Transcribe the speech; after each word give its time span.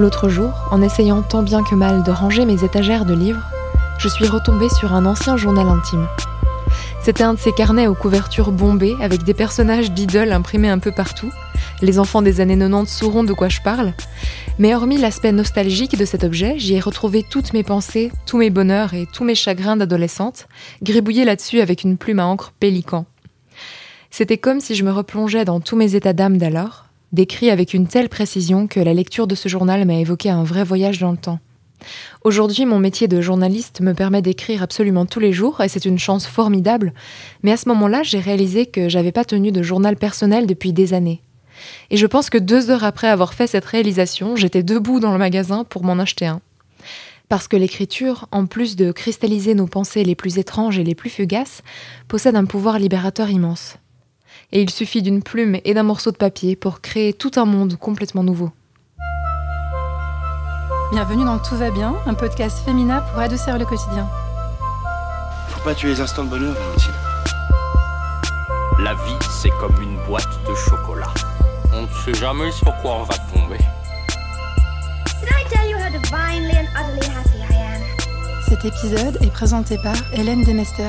L'autre 0.00 0.30
jour, 0.30 0.66
en 0.70 0.80
essayant 0.80 1.20
tant 1.20 1.42
bien 1.42 1.62
que 1.62 1.74
mal 1.74 2.02
de 2.02 2.10
ranger 2.10 2.46
mes 2.46 2.64
étagères 2.64 3.04
de 3.04 3.12
livres, 3.12 3.42
je 3.98 4.08
suis 4.08 4.26
retombée 4.26 4.70
sur 4.70 4.94
un 4.94 5.04
ancien 5.04 5.36
journal 5.36 5.68
intime. 5.68 6.08
C'était 7.02 7.22
un 7.22 7.34
de 7.34 7.38
ces 7.38 7.52
carnets 7.52 7.86
aux 7.86 7.94
couvertures 7.94 8.50
bombées 8.50 8.96
avec 9.02 9.24
des 9.24 9.34
personnages 9.34 9.92
d'idoles 9.92 10.32
imprimés 10.32 10.70
un 10.70 10.78
peu 10.78 10.90
partout. 10.90 11.30
Les 11.82 11.98
enfants 11.98 12.22
des 12.22 12.40
années 12.40 12.56
90 12.56 12.90
sauront 12.90 13.24
de 13.24 13.34
quoi 13.34 13.50
je 13.50 13.60
parle. 13.60 13.92
Mais 14.58 14.74
hormis 14.74 14.96
l'aspect 14.96 15.32
nostalgique 15.32 15.98
de 15.98 16.06
cet 16.06 16.24
objet, 16.24 16.54
j'y 16.56 16.76
ai 16.76 16.80
retrouvé 16.80 17.22
toutes 17.22 17.52
mes 17.52 17.62
pensées, 17.62 18.10
tous 18.24 18.38
mes 18.38 18.48
bonheurs 18.48 18.94
et 18.94 19.06
tous 19.12 19.24
mes 19.24 19.34
chagrins 19.34 19.76
d'adolescente, 19.76 20.48
gribouillés 20.82 21.26
là-dessus 21.26 21.60
avec 21.60 21.84
une 21.84 21.98
plume 21.98 22.20
à 22.20 22.24
encre 22.24 22.54
pélican. 22.58 23.04
C'était 24.10 24.38
comme 24.38 24.60
si 24.60 24.74
je 24.74 24.82
me 24.82 24.92
replongeais 24.92 25.44
dans 25.44 25.60
tous 25.60 25.76
mes 25.76 25.94
états 25.94 26.14
d'âme 26.14 26.38
d'alors, 26.38 26.86
décrits 27.12 27.50
avec 27.50 27.74
une 27.74 27.86
telle 27.86 28.08
précision 28.08 28.66
que 28.66 28.80
la 28.80 28.94
lecture 28.94 29.26
de 29.26 29.34
ce 29.34 29.48
journal 29.48 29.84
m'a 29.84 29.94
évoqué 29.94 30.30
un 30.30 30.44
vrai 30.44 30.64
voyage 30.64 30.98
dans 30.98 31.10
le 31.10 31.16
temps. 31.16 31.40
Aujourd'hui, 32.24 32.66
mon 32.66 32.78
métier 32.78 33.08
de 33.08 33.20
journaliste 33.20 33.80
me 33.80 33.94
permet 33.94 34.22
d'écrire 34.22 34.62
absolument 34.62 35.06
tous 35.06 35.20
les 35.20 35.32
jours 35.32 35.60
et 35.62 35.68
c'est 35.68 35.86
une 35.86 35.98
chance 35.98 36.26
formidable. 36.26 36.92
Mais 37.42 37.52
à 37.52 37.56
ce 37.56 37.68
moment-là, 37.70 38.02
j'ai 38.02 38.20
réalisé 38.20 38.66
que 38.66 38.88
j'avais 38.88 39.12
pas 39.12 39.24
tenu 39.24 39.50
de 39.52 39.62
journal 39.62 39.96
personnel 39.96 40.46
depuis 40.46 40.72
des 40.72 40.92
années. 40.92 41.22
Et 41.90 41.96
je 41.96 42.06
pense 42.06 42.30
que 42.30 42.38
deux 42.38 42.70
heures 42.70 42.84
après 42.84 43.08
avoir 43.08 43.34
fait 43.34 43.46
cette 43.46 43.64
réalisation, 43.64 44.36
j'étais 44.36 44.62
debout 44.62 45.00
dans 45.00 45.12
le 45.12 45.18
magasin 45.18 45.64
pour 45.64 45.84
m'en 45.84 45.98
acheter 45.98 46.26
un. 46.26 46.40
Parce 47.28 47.48
que 47.48 47.56
l'écriture, 47.56 48.26
en 48.32 48.46
plus 48.46 48.76
de 48.76 48.92
cristalliser 48.92 49.54
nos 49.54 49.66
pensées 49.66 50.04
les 50.04 50.14
plus 50.14 50.38
étranges 50.38 50.78
et 50.78 50.84
les 50.84 50.94
plus 50.94 51.10
fugaces, 51.10 51.62
possède 52.08 52.34
un 52.34 52.44
pouvoir 52.44 52.78
libérateur 52.78 53.30
immense. 53.30 53.76
Et 54.52 54.62
il 54.62 54.70
suffit 54.70 55.00
d'une 55.00 55.22
plume 55.22 55.58
et 55.64 55.74
d'un 55.74 55.84
morceau 55.84 56.10
de 56.10 56.16
papier 56.16 56.56
pour 56.56 56.80
créer 56.80 57.12
tout 57.12 57.30
un 57.36 57.44
monde 57.44 57.76
complètement 57.76 58.24
nouveau. 58.24 58.50
Bienvenue 60.92 61.24
dans 61.24 61.38
Tout 61.38 61.54
va 61.54 61.70
bien, 61.70 61.94
un 62.04 62.14
podcast 62.14 62.58
féminin 62.64 63.00
pour 63.12 63.20
adoucir 63.20 63.56
le 63.58 63.64
quotidien. 63.64 64.08
Faut 65.48 65.62
pas 65.62 65.74
tuer 65.74 65.90
les 65.90 66.00
instants 66.00 66.24
de 66.24 66.30
bonheur, 66.30 66.54
Valentine. 66.54 66.92
La 68.80 68.94
vie, 68.94 69.18
c'est 69.40 69.50
comme 69.60 69.80
une 69.80 69.96
boîte 70.08 70.26
de 70.48 70.54
chocolat. 70.56 71.14
On 71.72 71.82
ne 71.82 71.86
sait 72.04 72.14
jamais 72.14 72.50
sur 72.50 72.74
quoi 72.82 72.96
on 72.96 73.04
va 73.04 73.14
tomber. 73.32 73.58
Did 75.20 75.28
I 75.30 75.48
tell 75.48 75.70
you 75.70 75.76
how 75.76 75.90
divinely 75.92 76.56
and 76.56 76.66
utterly 76.74 77.06
happy 77.06 77.38
I 77.38 77.56
am? 77.56 77.82
Cet 78.48 78.64
épisode 78.64 79.16
est 79.22 79.30
présenté 79.30 79.78
par 79.78 79.94
Hélène 80.12 80.42
Demester. 80.42 80.88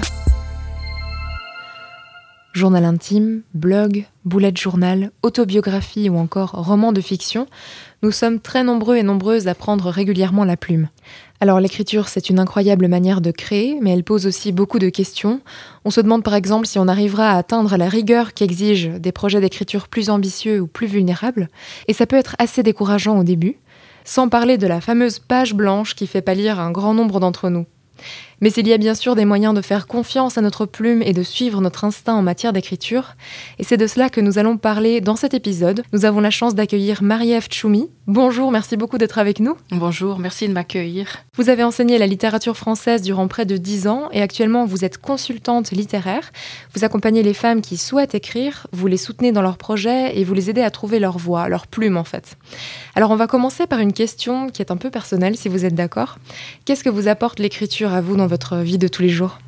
Journal 2.61 2.85
intime, 2.85 3.41
blog, 3.55 4.05
bullet 4.23 4.53
journal, 4.55 5.09
autobiographie 5.23 6.11
ou 6.11 6.17
encore 6.19 6.51
roman 6.51 6.91
de 6.91 7.01
fiction, 7.01 7.47
nous 8.03 8.11
sommes 8.11 8.39
très 8.39 8.63
nombreux 8.63 8.97
et 8.97 9.01
nombreuses 9.01 9.47
à 9.47 9.55
prendre 9.55 9.89
régulièrement 9.89 10.45
la 10.45 10.57
plume. 10.57 10.87
Alors 11.39 11.59
l'écriture, 11.59 12.07
c'est 12.07 12.29
une 12.29 12.37
incroyable 12.37 12.87
manière 12.87 13.19
de 13.19 13.31
créer, 13.31 13.79
mais 13.81 13.89
elle 13.89 14.03
pose 14.03 14.27
aussi 14.27 14.51
beaucoup 14.51 14.77
de 14.77 14.89
questions. 14.89 15.41
On 15.85 15.89
se 15.89 16.01
demande 16.01 16.23
par 16.23 16.35
exemple 16.35 16.67
si 16.67 16.77
on 16.77 16.87
arrivera 16.87 17.31
à 17.31 17.37
atteindre 17.37 17.77
la 17.77 17.89
rigueur 17.89 18.35
qu'exigent 18.35 18.99
des 18.99 19.11
projets 19.11 19.41
d'écriture 19.41 19.87
plus 19.87 20.11
ambitieux 20.11 20.61
ou 20.61 20.67
plus 20.67 20.85
vulnérables, 20.85 21.49
et 21.87 21.93
ça 21.93 22.05
peut 22.05 22.15
être 22.15 22.35
assez 22.37 22.61
décourageant 22.61 23.17
au 23.17 23.23
début, 23.23 23.57
sans 24.05 24.29
parler 24.29 24.59
de 24.59 24.67
la 24.67 24.81
fameuse 24.81 25.17
page 25.17 25.55
blanche 25.55 25.95
qui 25.95 26.05
fait 26.05 26.21
pâlir 26.21 26.59
un 26.59 26.69
grand 26.69 26.93
nombre 26.93 27.19
d'entre 27.19 27.49
nous. 27.49 27.65
Mais 28.41 28.49
s'il 28.49 28.67
y 28.67 28.73
a 28.73 28.77
bien 28.79 28.95
sûr 28.95 29.13
des 29.13 29.23
moyens 29.23 29.53
de 29.53 29.61
faire 29.61 29.85
confiance 29.85 30.37
à 30.39 30.41
notre 30.41 30.65
plume 30.65 31.03
et 31.03 31.13
de 31.13 31.21
suivre 31.21 31.61
notre 31.61 31.85
instinct 31.85 32.15
en 32.15 32.23
matière 32.23 32.53
d'écriture, 32.53 33.15
et 33.59 33.63
c'est 33.63 33.77
de 33.77 33.85
cela 33.85 34.09
que 34.09 34.19
nous 34.19 34.39
allons 34.39 34.57
parler 34.57 34.99
dans 34.99 35.15
cet 35.15 35.35
épisode. 35.35 35.83
Nous 35.93 36.05
avons 36.05 36.19
la 36.21 36.31
chance 36.31 36.55
d'accueillir 36.55 37.03
Marie-Ève 37.03 37.47
Choumi. 37.51 37.89
Bonjour, 38.07 38.51
merci 38.51 38.77
beaucoup 38.77 38.97
d'être 38.97 39.19
avec 39.19 39.39
nous. 39.39 39.55
Bonjour, 39.69 40.17
merci 40.17 40.47
de 40.47 40.53
m'accueillir. 40.53 41.19
Vous 41.37 41.49
avez 41.49 41.63
enseigné 41.63 41.99
la 41.99 42.07
littérature 42.07 42.57
française 42.57 43.03
durant 43.03 43.27
près 43.27 43.45
de 43.45 43.57
10 43.57 43.87
ans 43.87 44.09
et 44.11 44.23
actuellement 44.23 44.65
vous 44.65 44.83
êtes 44.83 44.97
consultante 44.97 45.69
littéraire. 45.69 46.31
Vous 46.73 46.83
accompagnez 46.83 47.21
les 47.21 47.35
femmes 47.35 47.61
qui 47.61 47.77
souhaitent 47.77 48.15
écrire, 48.15 48.65
vous 48.71 48.87
les 48.87 48.97
soutenez 48.97 49.31
dans 49.31 49.43
leurs 49.43 49.57
projets 49.57 50.17
et 50.17 50.23
vous 50.23 50.33
les 50.33 50.49
aidez 50.49 50.63
à 50.63 50.71
trouver 50.71 50.97
leur 50.97 51.19
voix, 51.19 51.47
leur 51.47 51.67
plume 51.67 51.95
en 51.95 52.03
fait. 52.03 52.37
Alors 52.95 53.11
on 53.11 53.15
va 53.15 53.27
commencer 53.27 53.67
par 53.67 53.79
une 53.79 53.93
question 53.93 54.49
qui 54.49 54.63
est 54.63 54.71
un 54.71 54.77
peu 54.77 54.89
personnelle 54.89 55.37
si 55.37 55.47
vous 55.47 55.63
êtes 55.63 55.75
d'accord. 55.75 56.17
Qu'est-ce 56.65 56.83
que 56.83 56.89
vous 56.89 57.07
apporte 57.07 57.37
l'écriture 57.37 57.93
à 57.93 58.01
vous 58.01 58.17
dans 58.17 58.30
votre 58.31 58.55
vie 58.59 58.77
de 58.77 58.87
tous 58.87 59.01
les 59.01 59.09
jours 59.09 59.39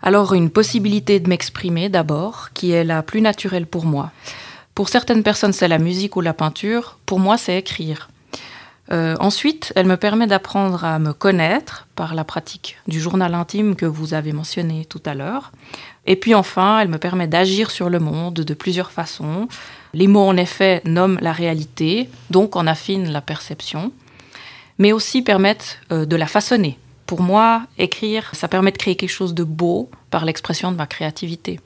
Alors 0.00 0.32
une 0.32 0.48
possibilité 0.48 1.20
de 1.20 1.28
m'exprimer 1.28 1.90
d'abord, 1.90 2.48
qui 2.54 2.72
est 2.72 2.82
la 2.82 3.02
plus 3.02 3.20
naturelle 3.20 3.66
pour 3.66 3.84
moi. 3.84 4.10
Pour 4.74 4.88
certaines 4.88 5.22
personnes, 5.22 5.52
c'est 5.52 5.68
la 5.68 5.78
musique 5.78 6.16
ou 6.16 6.22
la 6.22 6.32
peinture. 6.32 6.98
Pour 7.04 7.20
moi, 7.20 7.36
c'est 7.36 7.58
écrire. 7.58 8.08
Euh, 8.90 9.16
ensuite, 9.20 9.74
elle 9.76 9.84
me 9.86 9.98
permet 9.98 10.26
d'apprendre 10.26 10.82
à 10.84 10.98
me 10.98 11.12
connaître 11.12 11.88
par 11.94 12.14
la 12.14 12.24
pratique 12.24 12.78
du 12.86 13.00
journal 13.00 13.34
intime 13.34 13.76
que 13.76 13.84
vous 13.84 14.14
avez 14.14 14.32
mentionné 14.32 14.86
tout 14.86 15.02
à 15.04 15.14
l'heure. 15.14 15.52
Et 16.06 16.16
puis 16.16 16.34
enfin, 16.34 16.80
elle 16.80 16.88
me 16.88 16.98
permet 16.98 17.26
d'agir 17.26 17.70
sur 17.70 17.90
le 17.90 17.98
monde 17.98 18.36
de 18.36 18.54
plusieurs 18.54 18.92
façons. 18.92 19.46
Les 19.92 20.06
mots, 20.06 20.26
en 20.26 20.38
effet, 20.38 20.80
nomment 20.86 21.18
la 21.20 21.32
réalité, 21.32 22.08
donc 22.30 22.56
en 22.56 22.66
affinent 22.66 23.12
la 23.12 23.20
perception, 23.20 23.92
mais 24.78 24.92
aussi 24.92 25.20
permettent 25.20 25.80
euh, 25.92 26.06
de 26.06 26.16
la 26.16 26.26
façonner. 26.26 26.78
Pour 27.06 27.22
moi, 27.22 27.62
écrire, 27.78 28.30
ça 28.32 28.48
permet 28.48 28.72
de 28.72 28.78
créer 28.78 28.96
quelque 28.96 29.10
chose 29.10 29.34
de 29.34 29.44
beau 29.44 29.90
par 30.10 30.24
l'expression 30.24 30.72
de 30.72 30.76
ma 30.76 30.86
créativité. 30.86 31.60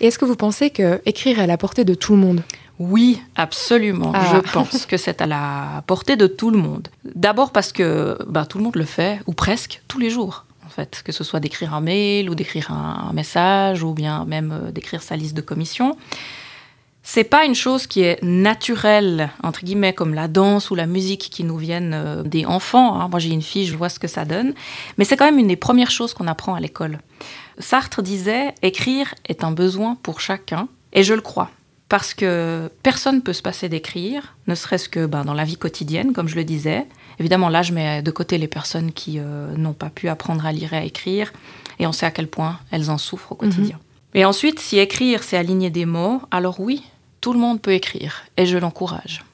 Et 0.00 0.06
est-ce 0.06 0.18
que 0.18 0.24
vous 0.24 0.36
pensez 0.36 0.70
que 0.70 1.02
écrire 1.04 1.38
est 1.38 1.42
à 1.42 1.46
la 1.46 1.58
portée 1.58 1.84
de 1.84 1.94
tout 1.94 2.12
le 2.12 2.18
monde? 2.18 2.42
Oui, 2.78 3.20
absolument. 3.36 4.12
Ah. 4.14 4.32
Je 4.34 4.52
pense 4.52 4.86
que 4.86 4.96
c'est 4.96 5.20
à 5.20 5.26
la 5.26 5.84
portée 5.86 6.16
de 6.16 6.26
tout 6.26 6.50
le 6.50 6.56
monde. 6.56 6.88
D'abord 7.04 7.52
parce 7.52 7.72
que 7.72 8.16
bah, 8.26 8.46
tout 8.46 8.56
le 8.56 8.64
monde 8.64 8.76
le 8.76 8.86
fait, 8.86 9.20
ou 9.26 9.34
presque, 9.34 9.82
tous 9.86 9.98
les 9.98 10.08
jours. 10.08 10.46
En 10.66 10.70
fait, 10.70 11.02
que 11.04 11.12
ce 11.12 11.22
soit 11.22 11.40
d'écrire 11.40 11.74
un 11.74 11.80
mail 11.80 12.30
ou 12.30 12.34
d'écrire 12.34 12.70
un 12.70 13.12
message 13.12 13.82
ou 13.82 13.92
bien 13.92 14.24
même 14.24 14.52
euh, 14.52 14.70
d'écrire 14.70 15.02
sa 15.02 15.16
liste 15.16 15.36
de 15.36 15.40
commissions. 15.40 15.96
C'est 17.02 17.24
pas 17.24 17.44
une 17.44 17.54
chose 17.54 17.86
qui 17.86 18.02
est 18.02 18.22
naturelle, 18.22 19.30
entre 19.42 19.64
guillemets, 19.64 19.94
comme 19.94 20.14
la 20.14 20.28
danse 20.28 20.70
ou 20.70 20.74
la 20.74 20.86
musique 20.86 21.28
qui 21.30 21.44
nous 21.44 21.56
viennent 21.56 21.94
euh, 21.94 22.22
des 22.22 22.44
enfants. 22.44 23.00
hein. 23.00 23.08
Moi, 23.08 23.18
j'ai 23.18 23.30
une 23.30 23.42
fille, 23.42 23.66
je 23.66 23.76
vois 23.76 23.88
ce 23.88 23.98
que 23.98 24.06
ça 24.06 24.24
donne. 24.24 24.52
Mais 24.98 25.04
c'est 25.04 25.16
quand 25.16 25.24
même 25.24 25.38
une 25.38 25.48
des 25.48 25.56
premières 25.56 25.90
choses 25.90 26.12
qu'on 26.12 26.26
apprend 26.26 26.54
à 26.54 26.60
l'école. 26.60 26.98
Sartre 27.58 28.02
disait 28.02 28.54
Écrire 28.62 29.14
est 29.28 29.44
un 29.44 29.50
besoin 29.50 29.96
pour 30.02 30.20
chacun. 30.20 30.68
Et 30.92 31.02
je 31.02 31.14
le 31.14 31.20
crois. 31.20 31.50
Parce 31.88 32.14
que 32.14 32.70
personne 32.82 33.16
ne 33.16 33.20
peut 33.20 33.32
se 33.32 33.42
passer 33.42 33.68
d'écrire, 33.68 34.36
ne 34.46 34.54
serait-ce 34.54 34.88
que 34.88 35.06
ben, 35.06 35.24
dans 35.24 35.34
la 35.34 35.44
vie 35.44 35.56
quotidienne, 35.56 36.12
comme 36.12 36.28
je 36.28 36.36
le 36.36 36.44
disais. 36.44 36.86
Évidemment, 37.18 37.48
là, 37.48 37.62
je 37.62 37.72
mets 37.72 38.02
de 38.02 38.10
côté 38.12 38.38
les 38.38 38.46
personnes 38.46 38.92
qui 38.92 39.18
euh, 39.18 39.56
n'ont 39.56 39.72
pas 39.72 39.90
pu 39.90 40.08
apprendre 40.08 40.46
à 40.46 40.52
lire 40.52 40.72
et 40.72 40.76
à 40.78 40.84
écrire. 40.84 41.32
Et 41.80 41.86
on 41.86 41.92
sait 41.92 42.06
à 42.06 42.10
quel 42.10 42.28
point 42.28 42.60
elles 42.70 42.90
en 42.90 42.98
souffrent 42.98 43.32
au 43.32 43.34
quotidien. 43.34 43.78
Et 44.14 44.24
ensuite, 44.24 44.60
si 44.60 44.78
écrire, 44.78 45.22
c'est 45.22 45.36
aligner 45.36 45.70
des 45.70 45.86
mots, 45.86 46.20
alors 46.30 46.60
oui, 46.60 46.82
tout 47.20 47.32
le 47.32 47.38
monde 47.38 47.60
peut 47.60 47.72
écrire. 47.72 48.22
Et 48.36 48.46
je 48.46 48.58
l'encourage. 48.58 49.24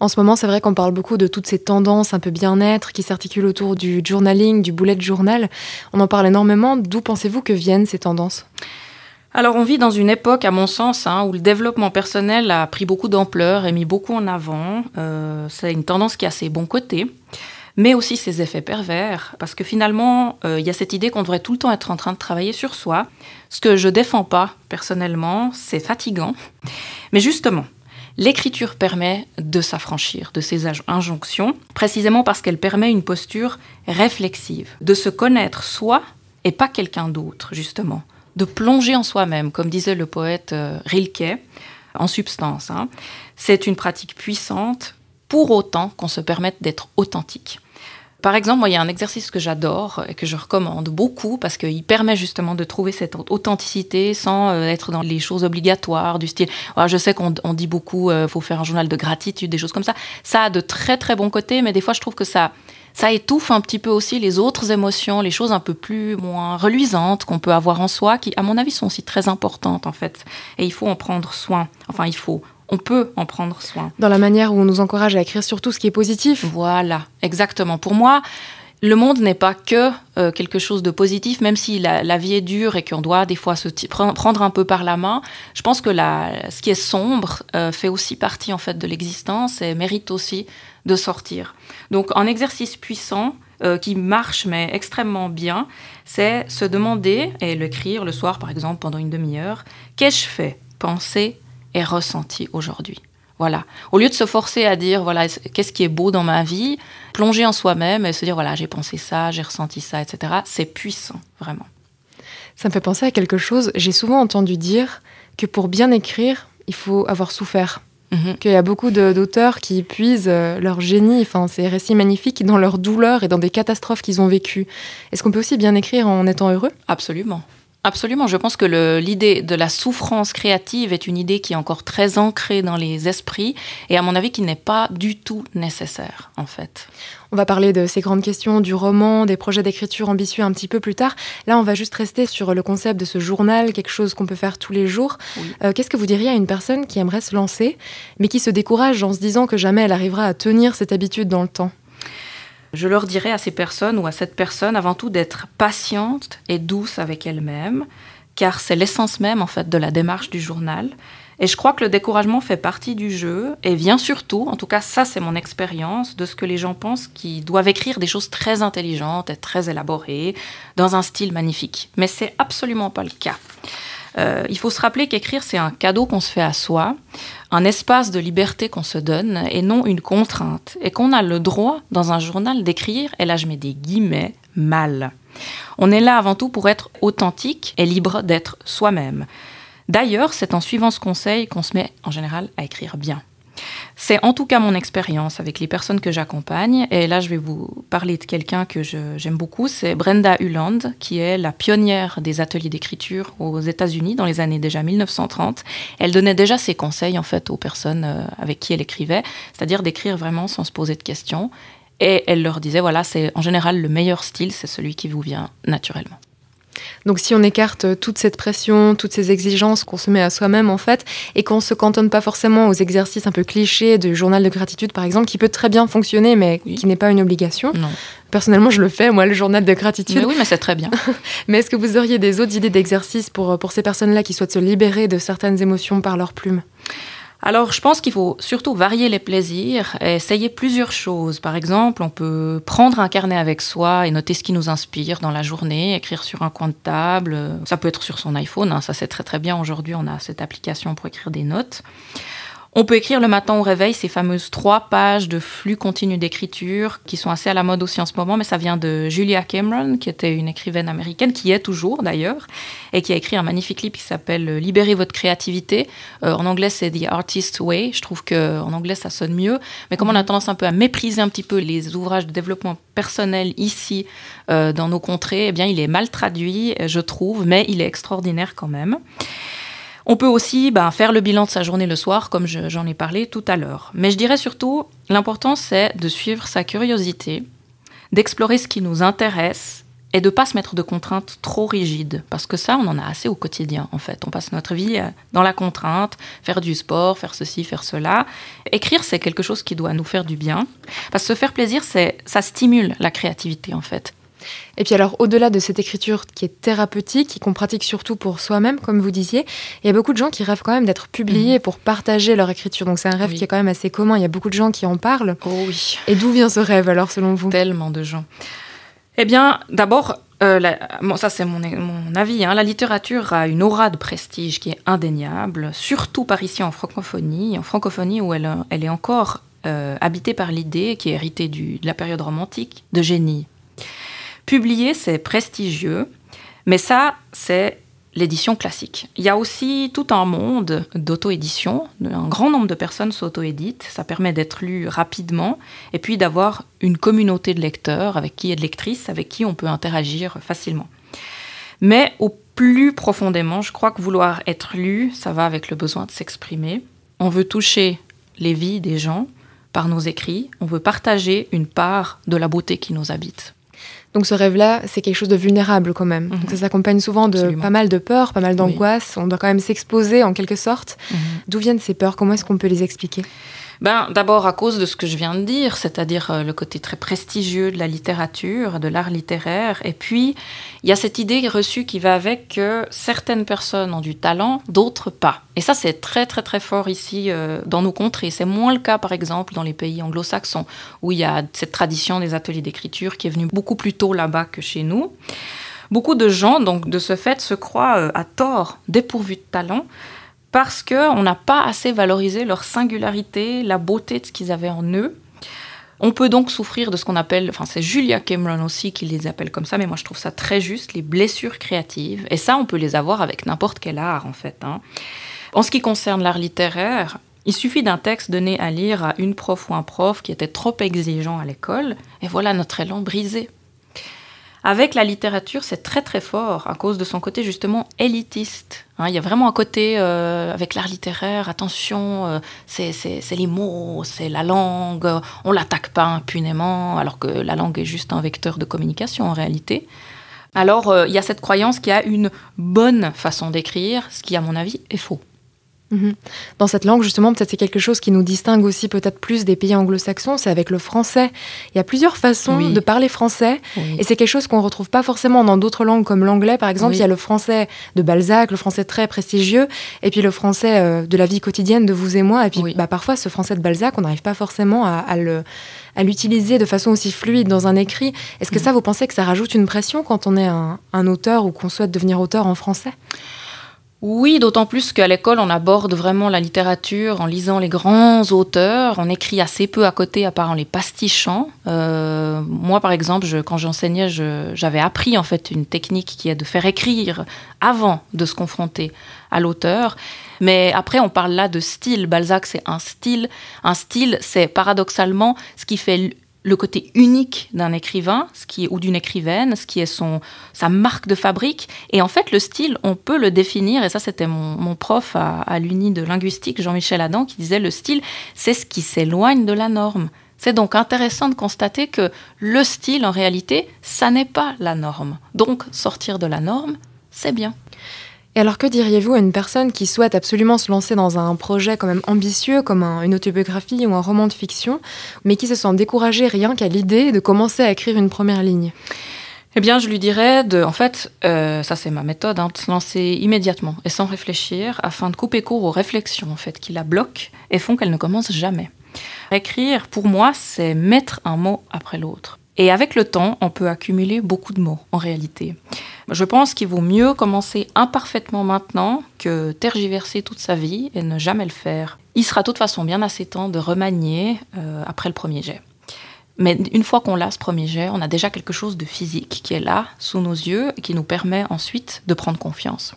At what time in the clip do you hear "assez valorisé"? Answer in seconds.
401.64-402.44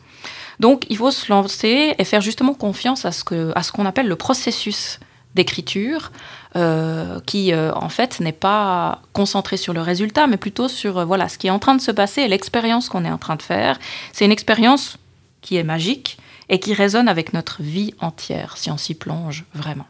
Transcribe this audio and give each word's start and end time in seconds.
Donc, 0.60 0.86
il 0.90 0.98
faut 0.98 1.10
se 1.12 1.32
lancer 1.32 1.96
et 1.98 2.04
faire 2.04 2.22
justement 2.22 2.54
confiance 2.54 3.04
à 3.06 3.12
ce 3.12 3.24
que- 3.24 3.52
à 3.56 3.64
ce 3.64 3.72
qu'on 3.72 3.86
appelle 3.88 4.08
le 4.08 4.16
processus 4.16 5.00
d'écriture, 5.36 6.12
euh, 6.56 7.20
qui 7.26 7.54
euh, 7.54 7.74
en 7.74 7.90
fait 7.90 8.20
n'est 8.20 8.32
pas 8.32 9.02
concentré 9.14 9.58
sur 9.58 9.74
le 9.74 9.82
résultat, 9.82 10.28
mais 10.28 10.38
plutôt 10.38 10.68
sur 10.68 10.98
euh, 10.98 11.06
voilà 11.06 11.30
ce 11.30 11.38
qui 11.38 11.48
est 11.48 11.52
en 11.52 11.60
train 11.60 11.76
de 11.76 11.82
se 11.82 11.92
passer 11.92 12.22
et 12.22 12.28
l'expérience 12.28 12.90
qu'on 12.90 13.06
est 13.06 13.12
en 13.12 13.18
train 13.18 13.36
de 13.36 13.42
faire. 13.42 13.80
C'est 14.12 14.26
une 14.26 14.32
expérience 14.32 14.98
qui 15.42 15.56
est 15.56 15.64
magique 15.64 16.18
et 16.50 16.60
qui 16.60 16.74
résonne 16.74 17.08
avec 17.08 17.34
notre 17.34 17.62
vie 17.62 17.94
entière 18.00 18.58
si 18.58 18.70
on 18.70 18.78
s'y 18.78 18.94
plonge 18.94 19.46
vraiment. 19.54 19.86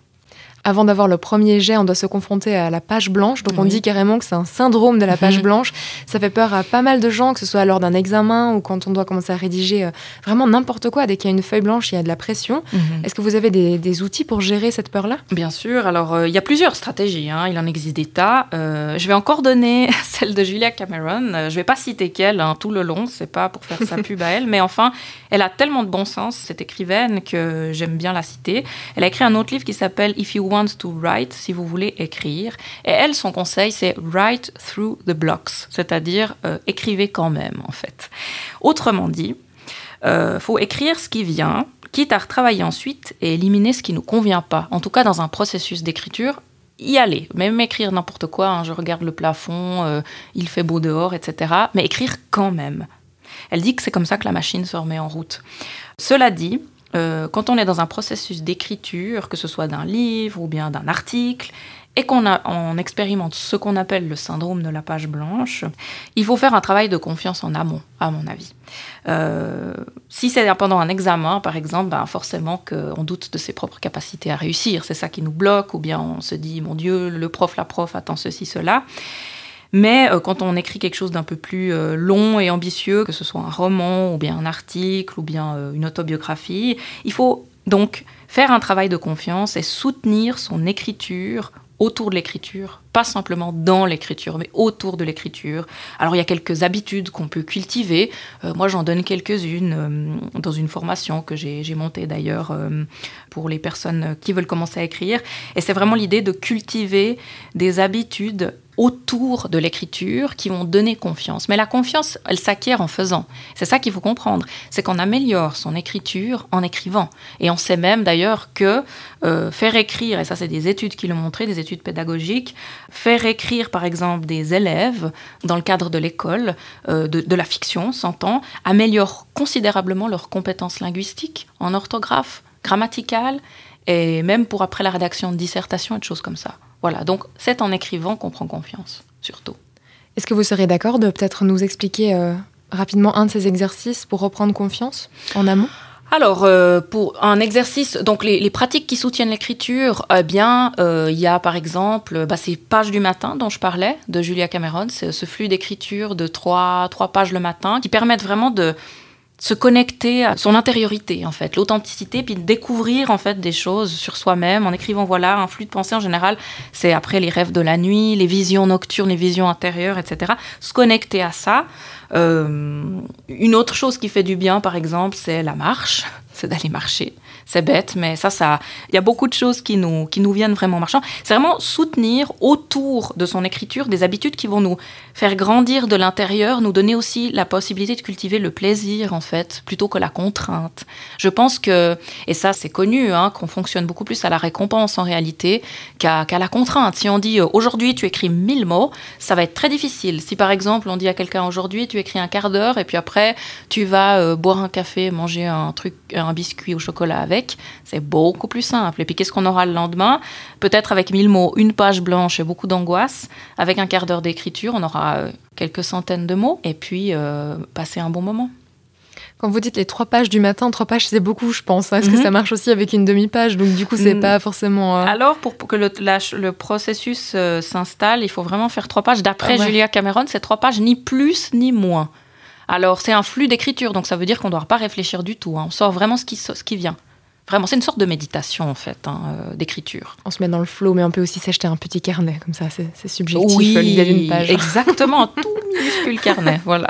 Avant 0.64 0.86
d'avoir 0.86 1.08
le 1.08 1.18
premier 1.18 1.60
jet, 1.60 1.78
on 1.78 1.84
doit 1.84 1.96
se 1.96 2.06
confronter 2.06 2.56
à 2.56 2.70
la 2.70 2.82
page 2.82 3.10
blanche. 3.10 3.44
Donc 3.44 3.58
on 3.58 3.66
dit 3.66 3.82
carrément 3.82 4.20
que 4.20 4.26
c'est 4.26 4.36
un 4.36 4.46
syndrome 4.46 5.00
de 5.00 5.06
la 5.06 5.18
page 5.18 5.38
Mhm. 5.38 5.44
blanche. 5.44 5.74
Ça 6.06 6.20
fait 6.20 6.30
peur 6.30 6.54
à 6.54 6.64
pas 6.64 6.82
mal 6.82 7.00
de 7.00 7.10
gens, 7.10 7.34
que 7.34 7.40
ce 7.40 7.46
soit 7.46 7.66
lors 7.66 7.80
d'un 7.80 7.94
examen 7.94 8.54
ou 8.54 8.62
quand 8.62 8.88
on 8.88 8.92
doit 8.92 9.06
commencer 9.06 9.32
à 9.34 9.36
rédiger 9.38 9.86
euh, 9.86 9.92
vraiment 10.26 10.48
n'importe 10.48 10.90
quoi. 10.90 11.08
Dès 11.08 11.18
qu'il 11.18 11.30
y 11.30 11.34
a 11.34 11.36
une 11.38 11.44
feuille 11.44 11.62
blanche, 11.62 11.92
il 11.92 11.96
y 11.96 11.98
a 11.98 12.04
de 12.04 12.08
la 12.08 12.16
pression. 12.16 12.64
Est-ce 13.04 13.16
que 13.16 13.22
vous 13.22 13.36
avez 13.36 13.50
des, 13.52 13.78
des 13.78 14.02
outils 14.04 14.24
pour 14.24 14.42
gérer 14.42 14.72
cette 14.72 14.90
peur-là? 14.90 15.18
Bien 15.32 15.50
sûr. 15.50 15.88
Alors, 15.88 16.14
euh, 16.14 16.28
il 16.28 16.34
y 16.34 16.38
a 16.38 16.42
plusieurs 16.42 16.76
stratégies. 16.76 17.30
hein. 17.30 17.48
Il 17.48 17.58
en 17.58 17.66
existe 17.66 17.96
des 17.96 18.06
tas. 18.06 18.48
Euh, 18.54 18.98
je 18.98 19.08
vais 19.08 19.14
encore 19.14 19.42
donner 19.42 19.90
celle 20.04 20.34
de 20.36 20.44
Julia 20.44 20.72
Cameron. 20.72 21.50
Je 21.50 21.56
vais 21.56 21.64
pas 21.64 21.76
citer 21.76 22.10
qu'elle 22.12 22.40
hein, 22.40 22.56
tout 22.60 22.72
le 22.72 22.82
long. 22.84 23.06
C'est 23.08 23.32
pas 23.32 23.50
pour 23.50 23.66
faire 23.66 23.80
sa 23.88 23.96
pub 24.04 24.22
à 24.22 24.28
elle, 24.28 24.46
mais 24.48 24.62
enfin, 24.62 24.92
elle 25.30 25.42
a 25.42 25.50
tellement 25.50 25.84
de 25.84 25.90
bon 25.90 26.06
sens 26.06 26.36
cette 26.36 26.62
écrivaine 26.62 27.22
que 27.22 27.72
j'aime 27.74 27.98
bien 27.98 28.14
la 28.14 28.22
citer. 28.24 28.64
Elle 28.96 29.04
a 29.04 29.08
écrit 29.08 29.24
un 29.24 29.36
autre 29.36 29.54
livre 29.54 29.64
qui 29.66 29.74
s'appelle 29.74 30.14
If 30.18 30.36
You 30.36 30.44
Want 30.52 30.66
to 30.80 30.92
Write, 30.92 31.34
si 31.34 31.54
vous 31.54 31.66
voulez 31.66 31.96
écrire. 31.98 32.56
Et 32.86 32.92
elle, 32.92 33.16
son 33.16 33.32
conseil, 33.32 33.72
c'est 33.72 33.96
Write 33.98 34.52
through 34.60 34.98
the 35.08 35.14
blocks, 35.14 35.68
c'est-à-dire 35.70 36.36
euh, 36.46 36.60
écrivez 36.68 37.10
quand 37.10 37.30
même, 37.30 37.62
en 37.68 37.72
fait. 37.72 38.10
Autrement 38.60 39.10
dit, 39.10 39.36
euh, 40.04 40.40
faut 40.40 40.60
écrire 40.60 41.00
ce 41.00 41.10
qui 41.10 41.24
vient, 41.24 41.66
quitte 41.92 42.12
à 42.12 42.18
retravailler 42.18 42.64
ensuite 42.64 43.16
et 43.22 43.34
éliminer 43.34 43.74
ce 43.74 43.84
qui 43.84 43.94
nous 43.94 44.02
convient 44.02 44.42
pas. 44.42 44.68
En 44.72 44.80
tout 44.80 44.90
cas, 44.90 45.04
dans 45.04 45.22
un 45.22 45.28
processus 45.28 45.84
d'écriture, 45.84 46.42
y 46.80 46.98
aller. 46.98 47.30
Même 47.34 47.60
écrire 47.60 47.92
n'importe 47.92 48.28
quoi, 48.28 48.50
hein, 48.50 48.64
je 48.64 48.72
regarde 48.72 49.04
le 49.04 49.12
plafond, 49.12 49.84
euh, 49.84 50.02
il 50.36 50.50
fait 50.50 50.64
beau 50.64 50.80
dehors, 50.80 51.14
etc. 51.14 51.54
Mais 51.74 51.86
écrire 51.86 52.16
quand 52.30 52.52
même. 52.52 52.88
Elle 53.50 53.62
dit 53.62 53.76
que 53.76 53.84
c'est 53.84 53.92
comme 53.92 54.06
ça 54.06 54.18
que 54.18 54.26
la 54.26 54.32
machine 54.32 54.66
se 54.66 54.76
remet 54.76 55.00
en 55.00 55.08
route. 55.08 55.44
Cela 55.98 56.32
dit, 56.32 56.62
euh, 56.96 57.28
quand 57.28 57.50
on 57.50 57.58
est 57.58 57.66
dans 57.66 57.82
un 57.82 57.86
processus 57.86 58.44
d'écriture, 58.44 59.30
que 59.30 59.38
ce 59.38 59.48
soit 59.48 59.68
d'un 59.68 59.86
livre 59.86 60.42
ou 60.42 60.48
bien 60.48 60.72
d'un 60.72 60.88
article, 60.88 61.52
et 61.96 62.06
qu'on 62.06 62.24
on 62.46 62.78
expérimente 62.78 63.36
ce 63.36 63.58
qu'on 63.58 63.76
appelle 63.76 64.08
le 64.08 64.16
syndrome 64.16 64.64
de 64.64 64.70
la 64.70 64.82
page 64.82 65.08
blanche, 65.08 65.66
il 66.16 66.24
faut 66.24 66.38
faire 66.38 66.54
un 66.54 66.62
travail 66.62 66.88
de 66.88 66.96
confiance 66.96 67.44
en 67.44 67.54
amont, 67.54 67.82
à 68.00 68.12
mon 68.12 68.28
avis. 68.28 68.54
Euh, 69.10 69.74
si 70.08 70.30
c'est 70.30 70.50
pendant 70.56 70.80
un 70.80 70.88
examen, 70.88 71.42
par 71.42 71.58
exemple, 71.58 71.90
ben 71.90 72.06
forcément 72.06 72.64
qu'on 72.66 73.04
doute 73.04 73.34
de 73.34 73.38
ses 73.38 73.52
propres 73.52 73.80
capacités 73.80 74.32
à 74.32 74.38
réussir. 74.38 74.86
C'est 74.86 74.94
ça 74.94 75.10
qui 75.10 75.22
nous 75.22 75.32
bloque, 75.32 75.74
ou 75.74 75.80
bien 75.80 76.00
on 76.00 76.22
se 76.22 76.36
dit, 76.36 76.62
mon 76.62 76.76
Dieu, 76.76 77.10
le 77.10 77.30
prof, 77.30 77.58
la 77.58 77.66
prof 77.66 77.94
attend 77.96 78.16
ceci, 78.16 78.46
cela. 78.46 78.84
Mais 79.74 80.10
euh, 80.12 80.20
quand 80.20 80.42
on 80.42 80.56
écrit 80.56 80.80
quelque 80.80 80.96
chose 80.96 81.12
d'un 81.12 81.24
peu 81.24 81.36
plus 81.36 81.74
euh, 81.74 81.96
long 81.96 82.40
et 82.40 82.50
ambitieux, 82.50 83.04
que 83.06 83.12
ce 83.12 83.24
soit 83.24 83.42
un 83.42 83.50
roman 83.50 84.14
ou 84.14 84.18
bien 84.18 84.38
un 84.38 84.46
article 84.46 85.20
ou 85.20 85.24
bien 85.24 85.72
une 85.74 85.86
autobiographie, 85.86 86.78
il 87.06 87.14
faut 87.14 87.48
donc 87.68 88.06
faire 88.28 88.52
un 88.52 88.60
travail 88.60 88.90
de 88.90 88.98
confiance 88.98 89.56
et 89.58 89.62
soutenir 89.62 90.40
son 90.40 90.66
écriture 90.66 91.52
autour 91.82 92.12
de 92.12 92.16
l'écriture, 92.16 92.80
pas 92.94 93.04
simplement 93.04 93.52
dans 93.52 93.88
l'écriture, 93.88 94.38
mais 94.38 94.52
autour 94.54 94.98
de 94.98 95.04
l'écriture. 95.04 95.66
Alors 95.98 96.14
il 96.14 96.20
y 96.20 96.22
a 96.22 96.26
quelques 96.26 96.62
habitudes 96.62 97.10
qu'on 97.10 97.28
peut 97.28 97.42
cultiver. 97.42 98.12
Euh, 98.44 98.54
moi 98.54 98.68
j'en 98.68 98.84
donne 98.84 99.04
quelques-unes 99.04 99.74
euh, 99.76 100.40
dans 100.40 100.52
une 100.52 100.68
formation 100.68 101.24
que 101.24 101.36
j'ai 101.36 101.74
montée 101.74 102.06
d'ailleurs 102.06 102.52
euh, 102.52 102.84
pour 103.32 103.50
les 103.50 103.58
personnes 103.58 104.16
qui 104.22 104.32
veulent 104.32 104.46
commencer 104.46 104.80
à 104.80 104.84
écrire. 104.84 105.22
Et 105.56 105.62
c'est 105.62 105.74
vraiment 105.74 105.96
l'idée 105.96 106.22
de 106.22 106.32
cultiver 106.32 107.18
des 107.56 107.80
habitudes 107.80 108.54
autour 108.82 109.48
de 109.48 109.60
l'écriture 109.60 110.36
qui 110.36 110.50
vont 110.50 110.64
donner 110.64 110.96
confiance. 110.96 111.48
Mais 111.48 111.56
la 111.56 111.68
confiance, 111.68 112.18
elle 112.26 112.40
s'acquiert 112.40 112.82
en 112.82 112.88
faisant. 112.88 113.26
C'est 113.54 113.66
ça 113.66 113.78
qu'il 113.78 113.94
faut 113.94 114.02
comprendre. 114.02 114.48
C'est 114.72 114.82
qu'on 114.82 114.98
améliore 114.98 115.56
son 115.56 115.76
écriture 115.76 116.48
en 116.52 116.64
écrivant. 116.64 117.12
Et 117.40 117.52
on 117.52 117.58
sait 117.58 117.78
même 117.78 118.04
d'ailleurs 118.04 118.50
que 118.56 118.84
euh, 119.24 119.52
faire 119.52 119.76
écrire, 119.76 120.20
et 120.20 120.26
ça 120.26 120.36
c'est 120.36 120.48
des 120.48 120.68
études 120.68 120.96
qui 120.96 121.08
l'ont 121.08 121.16
montré, 121.16 121.46
des 121.46 121.60
études 121.60 121.84
pédagogiques, 121.84 122.56
faire 122.90 123.24
écrire 123.28 123.70
par 123.70 123.86
exemple 123.86 124.26
des 124.26 124.56
élèves 124.56 125.12
dans 125.44 125.58
le 125.58 125.62
cadre 125.62 125.92
de 125.92 126.00
l'école, 126.00 126.56
euh, 126.90 127.08
de, 127.08 127.36
la 127.36 127.46
fiction, 127.46 127.92
s'entend, 127.92 128.42
améliore 128.66 129.28
considérablement 129.36 130.08
leurs 130.08 130.30
compétences 130.30 130.80
linguistiques 130.80 131.48
en 131.60 131.76
orthographe, 131.76 132.42
grammaticale, 132.64 133.42
et 133.86 134.24
même 134.24 134.48
pour 134.48 134.64
après 134.64 134.84
la 134.84 134.90
rédaction 134.90 135.32
de 135.32 135.38
dissertation 135.38 135.98
et 135.98 136.00
de 136.00 136.04
choses 136.04 136.22
comme 136.22 136.36
ça. 136.36 136.56
Voilà, 136.82 137.04
donc 137.04 137.24
c'est 137.38 137.62
en 137.62 137.72
écrivant 137.72 138.16
qu'on 138.16 138.30
prend 138.30 138.48
confiance, 138.48 139.04
surtout. 139.22 139.56
Est-ce 140.18 140.28
que 140.28 140.34
vous 140.34 140.44
seriez 140.44 140.68
d'accord 140.68 141.00
de 141.00 141.10
peut-être 141.10 141.46
nous 141.46 141.64
expliquer 141.64 142.14
euh, 142.14 142.34
rapidement 142.72 143.16
un 143.16 143.28
de 143.28 143.32
ces 143.32 143.48
exercices 143.48 144.06
pour 144.06 144.20
reprendre 144.20 144.54
confiance 144.54 145.10
en 145.36 145.48
amont? 145.48 145.70
Alors, 146.14 146.44
euh, 146.44 146.82
pour 146.82 147.24
un 147.24 147.40
exercice, 147.40 147.96
donc 147.96 148.26
les, 148.26 148.50
pratiques 148.50 148.86
qui 148.86 148.98
soutiennent 148.98 149.30
l'écriture, 149.30 150.06
eh 150.14 150.24
bien, 150.24 150.74
euh, 150.78 151.08
il 151.10 151.18
y 151.18 151.26
a 151.26 151.40
par 151.40 151.56
exemple 151.56 152.26
bah, 152.26 152.36
ces 152.36 152.58
pages 152.58 152.92
du 152.92 153.00
matin 153.00 153.38
dont 153.38 153.50
je 153.50 153.60
parlais, 153.60 153.98
de 154.10 154.22
Julia 154.22 154.50
Cameron, 154.50 154.88
ce 154.90 155.26
flux 155.26 155.48
d'écriture 155.48 156.16
de 156.16 156.28
trois, 156.28 156.90
trois 156.92 157.14
pages 157.14 157.32
le 157.32 157.40
matin, 157.40 157.80
qui 157.80 157.88
permettent 157.88 158.24
vraiment 158.24 158.52
de, 158.52 158.76
se 159.42 159.56
connecter 159.56 160.24
à 160.24 160.38
son 160.38 160.54
intériorité 160.54 161.26
en 161.26 161.32
fait, 161.32 161.56
l'authenticité, 161.56 162.22
puis 162.22 162.36
découvrir 162.36 163.10
en 163.10 163.18
fait 163.18 163.40
des 163.40 163.52
choses 163.52 163.92
sur 163.92 164.16
soi-même 164.16 164.68
en 164.68 164.72
écrivant 164.72 165.04
voilà 165.04 165.40
un 165.40 165.48
flux 165.48 165.66
de 165.66 165.72
pensée 165.72 165.96
en 165.96 166.00
général, 166.00 166.38
c'est 166.72 166.94
après 166.94 167.20
les 167.20 167.30
rêves 167.30 167.52
de 167.52 167.60
la 167.60 167.76
nuit, 167.76 168.16
les 168.16 168.28
visions 168.28 168.68
nocturnes, 168.68 169.10
les 169.10 169.16
visions 169.16 169.50
intérieures, 169.50 169.98
etc. 169.98 170.34
Se 170.60 170.74
connecter 170.74 171.24
à 171.24 171.32
ça. 171.32 171.66
Euh, 172.14 172.84
une 173.30 173.56
autre 173.56 173.74
chose 173.74 173.98
qui 173.98 174.10
fait 174.10 174.22
du 174.22 174.36
bien, 174.36 174.62
par 174.62 174.76
exemple, 174.76 175.18
c'est 175.20 175.42
la 175.42 175.56
marche, 175.56 176.04
c'est 176.34 176.48
d'aller 176.48 176.70
marcher. 176.70 177.14
C'est 177.46 177.62
bête, 177.62 177.96
mais 177.96 178.16
ça, 178.16 178.30
ça, 178.30 178.60
il 178.90 178.96
y 178.96 178.98
a 178.98 179.02
beaucoup 179.02 179.28
de 179.28 179.34
choses 179.34 179.62
qui 179.62 179.78
nous, 179.78 180.06
qui 180.08 180.20
nous 180.20 180.32
viennent 180.32 180.54
vraiment 180.54 180.80
marchant. 180.80 181.02
C'est 181.24 181.34
vraiment 181.34 181.60
soutenir 181.60 182.32
autour 182.40 183.14
de 183.18 183.26
son 183.26 183.44
écriture 183.44 183.88
des 183.88 184.04
habitudes 184.04 184.36
qui 184.36 184.48
vont 184.48 184.62
nous 184.62 184.78
faire 185.14 185.36
grandir 185.36 185.88
de 185.88 185.96
l'intérieur, 185.96 186.62
nous 186.62 186.72
donner 186.72 186.96
aussi 186.96 187.32
la 187.32 187.46
possibilité 187.46 187.96
de 187.96 188.02
cultiver 188.02 188.40
le 188.40 188.52
plaisir, 188.52 189.14
en 189.14 189.22
fait, 189.22 189.62
plutôt 189.66 189.88
que 189.88 189.98
la 189.98 190.10
contrainte. 190.10 190.86
Je 191.18 191.30
pense 191.30 191.60
que, 191.60 191.98
et 192.28 192.34
ça, 192.34 192.54
c'est 192.54 192.70
connu, 192.70 193.12
hein, 193.12 193.32
qu'on 193.32 193.48
fonctionne 193.48 193.86
beaucoup 193.86 194.04
plus 194.04 194.24
à 194.26 194.30
la 194.30 194.38
récompense 194.38 194.98
en 194.98 195.04
réalité 195.04 195.62
qu'à 196.00 196.26
la 196.32 196.48
contrainte. 196.48 196.96
Si 196.96 197.10
on 197.10 197.20
dit 197.20 197.40
euh, 197.40 197.48
aujourd'hui 197.54 197.96
tu 197.96 198.06
écris 198.06 198.30
1000 198.30 198.66
mots, 198.66 198.92
ça 199.20 199.36
va 199.36 199.44
être 199.44 199.54
très 199.54 199.70
difficile. 199.70 200.22
Si 200.22 200.36
par 200.36 200.52
exemple 200.52 200.90
on 200.90 200.98
dit 200.98 201.08
à 201.08 201.14
quelqu'un 201.14 201.46
aujourd'hui 201.46 201.88
tu 201.88 201.98
écris 201.98 202.20
un 202.20 202.28
quart 202.28 202.50
d'heure 202.50 202.78
et 202.78 202.86
puis 202.86 202.98
après 202.98 203.36
tu 203.70 203.86
vas 203.86 204.20
euh, 204.20 204.36
boire 204.36 204.60
un 204.60 204.70
café, 204.70 205.12
manger 205.12 205.46
un 205.46 205.72
truc, 205.74 205.96
un 206.16 206.34
biscuit 206.34 206.76
au 206.76 206.80
chocolat 206.80 207.22
c'est 207.86 208.00
beaucoup 208.00 208.48
plus 208.48 208.62
simple. 208.62 209.02
Et 209.02 209.06
puis 209.06 209.16
qu'est-ce 209.16 209.32
qu'on 209.32 209.46
aura 209.46 209.66
le 209.66 209.74
lendemain? 209.74 210.20
Peut-être 210.60 210.92
avec 210.92 211.12
1000 211.12 211.30
mots, 211.30 211.54
une 211.56 211.74
page 211.74 212.02
blanche 212.02 212.40
et 212.40 212.44
beaucoup 212.44 212.68
d'angoisse. 212.68 213.30
Avec 213.58 213.78
un 213.78 213.88
quart 213.88 214.06
d'heure 214.06 214.22
d'écriture, 214.22 214.74
on 214.76 214.84
aura 214.84 215.16
euh, 215.16 215.32
quelques 215.56 215.84
centaines 215.84 216.28
de 216.28 216.36
mots 216.36 216.60
et 216.64 216.74
puis 216.74 217.14
euh, 217.14 217.56
passer 217.74 218.00
un 218.00 218.10
bon 218.10 218.22
moment. 218.22 218.50
Quand 219.38 219.50
vous 219.50 219.60
dites 219.60 219.76
les 219.76 219.86
trois 219.86 220.06
pages 220.06 220.30
du 220.30 220.40
matin, 220.40 220.70
trois 220.70 220.86
pages 220.86 221.08
c'est 221.08 221.20
beaucoup, 221.20 221.52
je 221.52 221.64
pense. 221.64 221.92
Est-ce 221.92 222.10
que 222.10 222.16
mhm. 222.16 222.22
ça 222.22 222.32
marche 222.32 222.52
aussi 222.52 222.70
avec 222.70 222.94
une 222.94 223.06
demi-page? 223.06 223.58
Donc 223.58 223.74
du 223.74 223.88
coup, 223.88 223.98
c'est 223.98 224.14
mm. 224.14 224.20
pas 224.20 224.40
forcément. 224.40 225.00
Euh, 225.00 225.06
Alors, 225.06 225.38
pour, 225.38 225.58
que 225.58 225.76
le, 225.76 225.92
le 226.38 226.52
processus 226.52 227.36
s'installe, 227.62 228.24
il 228.24 228.30
faut 228.30 228.44
vraiment 228.44 228.70
faire 228.70 228.88
trois 228.88 229.02
pages. 229.02 229.24
D'après 229.24 229.58
ah 229.60 229.66
Julia 229.66 229.88
Cameron, 229.88 230.26
c'est 230.28 230.40
trois 230.40 230.58
pages, 230.58 230.80
ni 230.80 230.96
plus 230.96 231.54
ni 231.54 231.72
moins. 231.72 232.10
Alors, 232.72 233.02
c'est 233.02 233.12
un 233.12 233.22
flux 233.22 233.50
d'écriture, 233.50 233.92
donc 233.92 234.08
ça 234.08 234.16
veut 234.16 234.26
dire 234.26 234.40
qu'on 234.40 234.48
ne 234.48 234.52
doit 234.52 234.62
pas 234.62 234.78
réfléchir 234.78 235.24
du 235.24 235.36
tout. 235.36 235.60
Hein. 235.60 235.66
On 235.68 235.72
sort 235.72 235.92
vraiment 235.92 236.16
ce 236.16 236.24
qui, 236.24 236.38
ce 236.38 236.64
qui 236.64 236.78
vient. 236.78 236.96
Vraiment, 237.52 237.68
c'est 237.68 237.76
une 237.76 237.82
sorte 237.82 238.00
de 238.00 238.06
méditation 238.06 238.70
en 238.70 238.76
fait, 238.76 238.98
hein, 239.06 239.20
euh, 239.28 239.56
d'écriture. 239.56 240.16
On 240.24 240.32
se 240.32 240.42
met 240.42 240.48
dans 240.48 240.60
le 240.60 240.66
flow, 240.66 240.94
mais 240.94 241.04
on 241.04 241.12
peut 241.12 241.22
aussi 241.22 241.40
s'acheter 241.40 241.68
un 241.68 241.76
petit 241.76 242.02
carnet, 242.02 242.40
comme 242.44 242.54
ça, 242.54 242.66
c'est 242.70 243.08
subjectif 243.10 243.58
oui, 243.58 243.76
l'idée 243.76 244.06
d'une 244.06 244.30
page. 244.30 244.50
Exactement, 244.50 245.28
tout 245.36 245.50
minuscule 245.78 246.18
carnet, 246.22 246.62
voilà. 246.64 246.88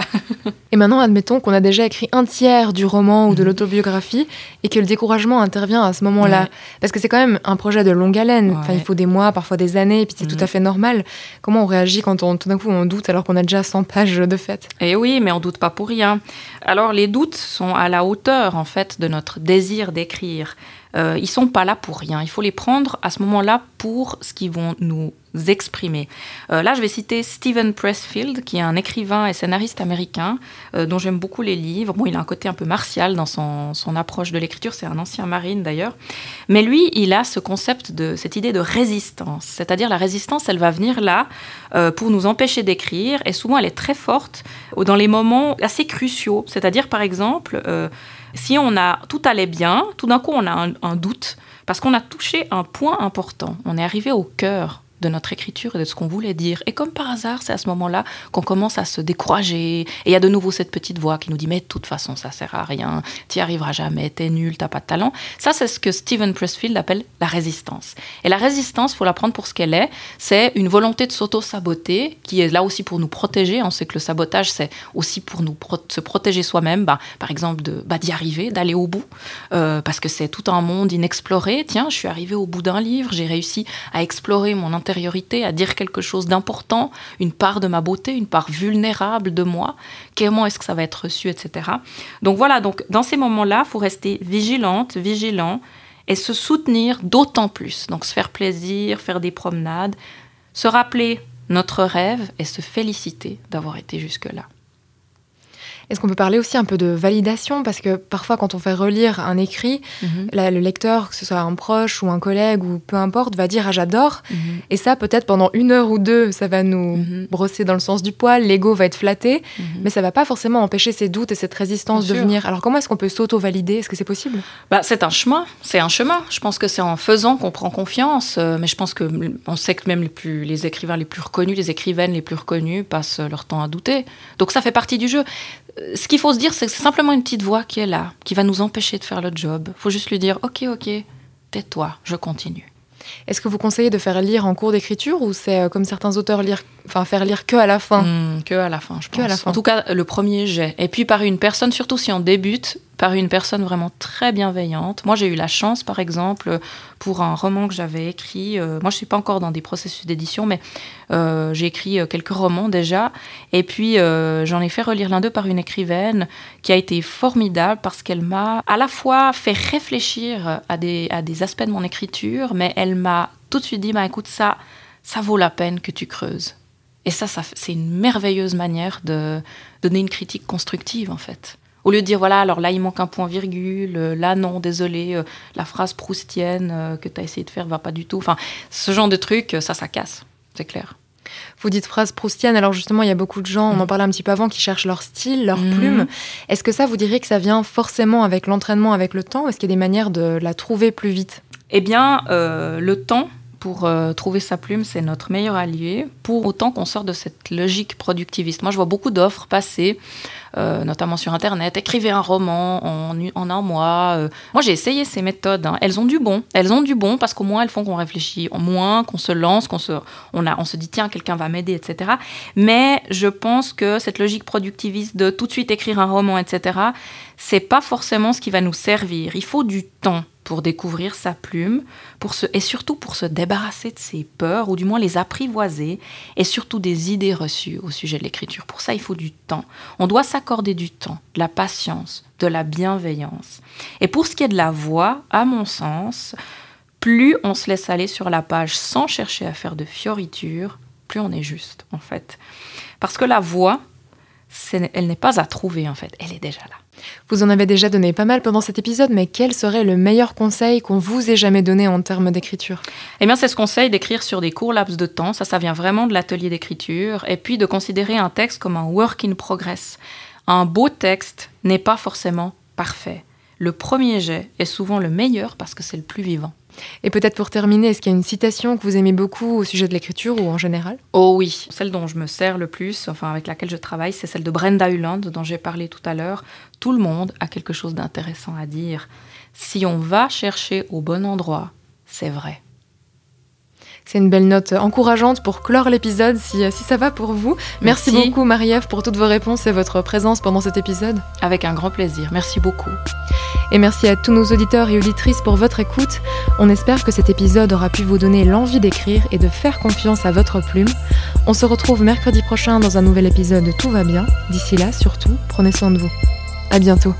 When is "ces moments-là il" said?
93.03-93.69